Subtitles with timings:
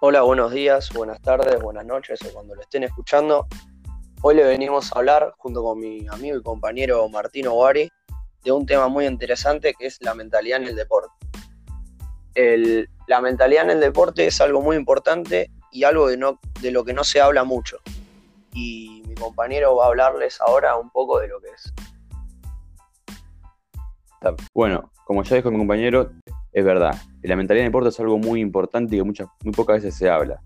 [0.00, 3.48] Hola, buenos días, buenas tardes, buenas noches o cuando lo estén escuchando.
[4.22, 7.90] Hoy le venimos a hablar junto con mi amigo y compañero Martino Guari
[8.44, 11.10] de un tema muy interesante que es la mentalidad en el deporte.
[13.08, 16.92] la mentalidad en el deporte es algo muy importante y algo de, de lo que
[16.92, 17.78] no se habla mucho.
[18.52, 21.74] Y mi compañero va a hablarles ahora un poco de lo que es.
[24.54, 26.12] Bueno, como ya dijo mi compañero,
[26.52, 26.94] es verdad.
[27.28, 29.94] La mentalidad en el deporte es algo muy importante y que muchas, muy pocas veces
[29.94, 30.40] se habla.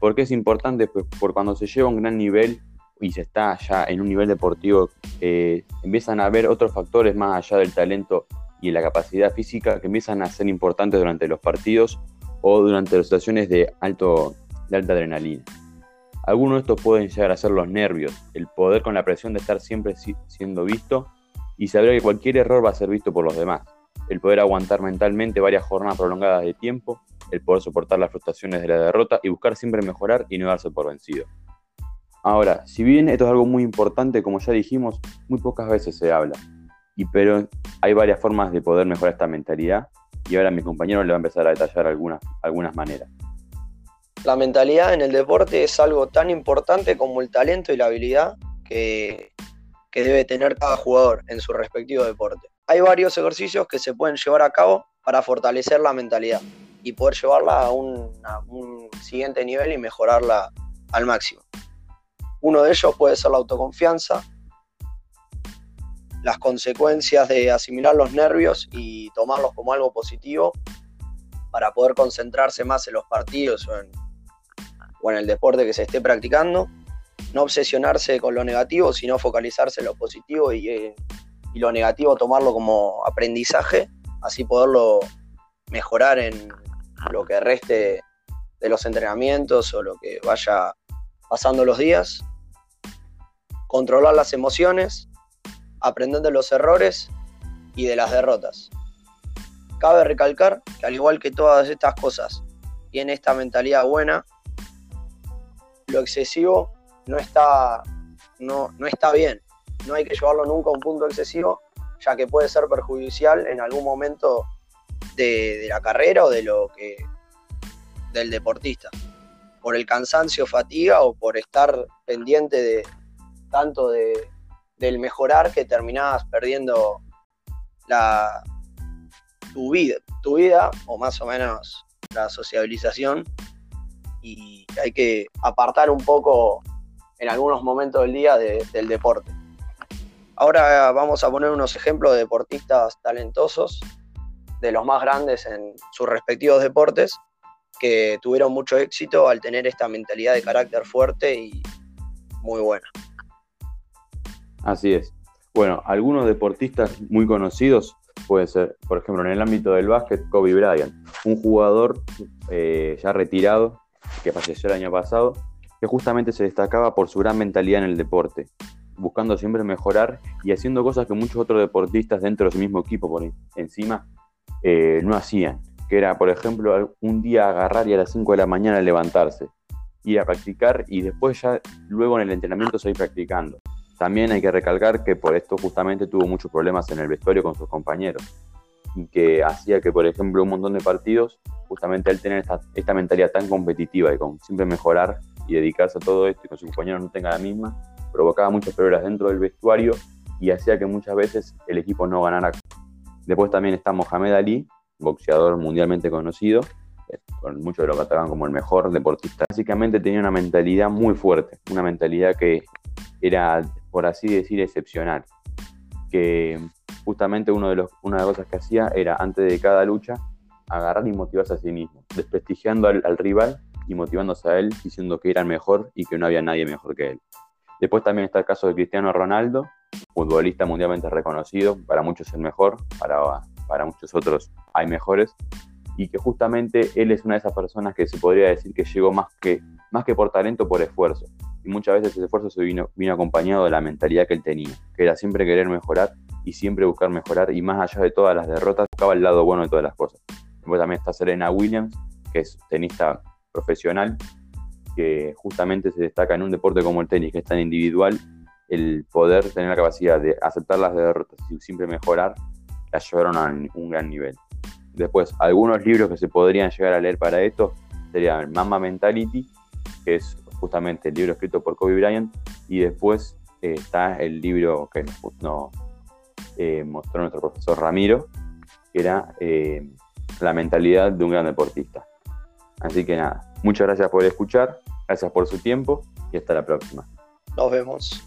[0.00, 0.88] ¿Por qué es importante?
[0.88, 2.60] Pues por cuando se lleva a un gran nivel
[3.00, 7.36] y se está ya en un nivel deportivo, eh, empiezan a haber otros factores más
[7.36, 8.26] allá del talento
[8.60, 12.00] y la capacidad física que empiezan a ser importantes durante los partidos
[12.40, 14.34] o durante las situaciones de, alto,
[14.68, 15.44] de alta adrenalina.
[16.24, 19.38] Algunos de estos pueden llegar a ser los nervios, el poder con la presión de
[19.38, 19.94] estar siempre
[20.26, 21.06] siendo visto
[21.56, 23.62] y saber que cualquier error va a ser visto por los demás,
[24.08, 28.68] el poder aguantar mentalmente varias jornadas prolongadas de tiempo, el poder soportar las frustraciones de
[28.68, 31.26] la derrota y buscar siempre mejorar y no darse por vencido.
[32.22, 36.12] Ahora, si bien esto es algo muy importante, como ya dijimos, muy pocas veces se
[36.12, 36.36] habla,
[36.96, 37.48] y pero
[37.82, 39.88] hay varias formas de poder mejorar esta mentalidad
[40.28, 43.08] y ahora mi compañero le va a empezar a detallar algunas, algunas maneras.
[44.24, 48.34] La mentalidad en el deporte es algo tan importante como el talento y la habilidad
[48.64, 49.32] que,
[49.92, 52.48] que debe tener cada jugador en su respectivo deporte.
[52.68, 56.42] Hay varios ejercicios que se pueden llevar a cabo para fortalecer la mentalidad
[56.82, 58.10] y poder llevarla a un,
[59.02, 60.52] siguiente nivel y mejorarla
[60.90, 61.42] al máximo.
[62.40, 64.24] Uno de ellos puede ser la autoconfianza,
[66.24, 70.52] las consecuencias de asimilar los nervios y tomarlos como algo positivo
[71.52, 73.92] para poder concentrarse más en los partidos o en,
[75.02, 76.68] o el deporte que se esté practicando.
[77.32, 80.94] No obsesionarse con lo negativo, sino focalizarse en lo positivo y,
[81.56, 83.88] y lo negativo tomarlo como aprendizaje,
[84.20, 85.00] así poderlo
[85.70, 86.52] mejorar en
[87.10, 88.02] lo que reste
[88.60, 90.74] de los entrenamientos o lo que vaya
[91.30, 92.22] pasando los días.
[93.68, 95.08] Controlar las emociones,
[95.80, 97.08] aprender de los errores
[97.74, 98.68] y de las derrotas.
[99.78, 102.42] Cabe recalcar que al igual que todas estas cosas
[102.90, 104.26] tiene esta mentalidad buena,
[105.86, 106.74] lo excesivo
[107.06, 107.82] no está,
[108.40, 109.40] no, no está bien.
[109.86, 111.60] No hay que llevarlo nunca a un punto excesivo,
[112.04, 114.44] ya que puede ser perjudicial en algún momento
[115.16, 116.96] de, la carrera o de lo que
[118.12, 118.90] del deportista.
[119.60, 122.82] Por el cansancio, fatiga o por estar pendiente de
[123.50, 124.28] tanto de,
[124.76, 127.00] del mejorar que terminabas perdiendo
[127.88, 128.42] la,
[129.52, 133.24] tu vida, tu vida o más o menos la sociabilización
[134.22, 136.62] y hay que apartar un poco
[137.18, 139.35] en algunos momentos del día del deporte.
[140.38, 143.80] Ahora vamos a poner unos ejemplos de deportistas talentosos,
[144.60, 147.18] de los más grandes en sus respectivos deportes,
[147.80, 151.62] que tuvieron mucho éxito al tener esta mentalidad de carácter fuerte y
[152.42, 152.86] muy buena.
[154.62, 155.12] Así es.
[155.54, 160.52] Bueno, algunos deportistas muy conocidos puede ser, por ejemplo, en el ámbito del básquet, Kobe
[160.52, 160.92] Bryant,
[161.24, 162.02] un jugador
[162.50, 163.80] eh, ya retirado
[164.22, 165.32] que falleció el año pasado,
[165.80, 168.48] que justamente se destacaba por su gran mentalidad en el deporte,
[168.98, 173.08] buscando siempre mejorar y haciendo cosas que muchos otros deportistas dentro de su mismo equipo
[173.08, 173.22] por
[173.56, 174.06] encima
[174.62, 178.38] eh, no hacían, que era, por ejemplo, un día agarrar y a las 5 de
[178.38, 179.48] la mañana levantarse,
[180.04, 183.58] ir a practicar y después ya luego en el entrenamiento seguir practicando.
[183.98, 187.54] También hay que recalcar que por esto justamente tuvo muchos problemas en el vestuario con
[187.54, 188.22] sus compañeros
[188.94, 193.30] y que hacía que, por ejemplo, un montón de partidos, justamente al tener esta, mentalidad
[193.30, 197.02] tan competitiva y con siempre mejorar y dedicarse a todo esto y con sus compañeros
[197.02, 197.76] no tenga la misma,
[198.16, 199.92] provocaba muchos problemas dentro del vestuario
[200.40, 202.50] y hacía que muchas veces el equipo no ganara.
[203.26, 204.66] Después también está Mohamed Ali,
[204.98, 206.60] boxeador mundialmente conocido,
[207.12, 209.44] eh, con muchos lo catalogan como el mejor deportista.
[209.48, 212.62] Básicamente tenía una mentalidad muy fuerte, una mentalidad que
[213.20, 213.62] era
[213.96, 215.24] por así decir, excepcional.
[216.10, 216.60] Que
[217.06, 220.16] justamente uno de los, una de las cosas que hacía era, antes de cada lucha,
[220.68, 223.58] agarrar y motivarse a sí mismo, desprestigiando al, rival
[223.88, 226.94] y motivándose a él, diciendo que era el mejor y que no había nadie mejor
[226.94, 227.20] que él.
[227.80, 229.68] Después también está el caso de Cristiano Ronaldo,
[230.14, 233.20] futbolista mundialmente reconocido, para muchos el mejor, para,
[233.68, 235.34] para muchos otros hay mejores,
[235.96, 239.12] y que justamente él es una de esas personas que se podría decir que llegó
[239.12, 241.26] más que, más que por talento, por esfuerzo
[241.66, 245.02] y muchas veces ese esfuerzo se vino, acompañado de la mentalidad que él tenía, que
[245.02, 246.12] era siempre querer mejorar
[246.44, 249.64] y siempre buscar mejorar y más allá de todas las derrotas buscaba el lado bueno
[249.64, 250.22] de todas las cosas.
[250.60, 251.94] Después también está Serena Williams,
[252.32, 253.20] que es tenista
[253.50, 254.16] profesional,
[254.96, 258.18] que justamente se destaca en un deporte como el tenis, que es tan individual,
[258.68, 262.34] el poder tener la capacidad de aceptar las derrotas y siempre mejorar,
[262.92, 264.34] la llevaron a un gran nivel.
[264.94, 267.74] Después, algunos libros que se podrían llegar a leer para esto
[268.12, 269.46] sería el Mamba Mentality,
[270.04, 272.34] que es justamente el libro escrito por Kobe Bryant,
[272.66, 275.04] y después eh, está el libro que
[275.42, 275.70] nos,
[276.56, 278.28] eh, mostró nuestro profesor Ramiro,
[278.92, 279.86] que era eh,
[280.40, 282.05] La mentalidad de un gran deportista.
[282.80, 286.02] Así que nada, muchas gracias por escuchar, gracias por su tiempo
[286.32, 287.06] y hasta la próxima.
[287.56, 288.22] Nos vemos.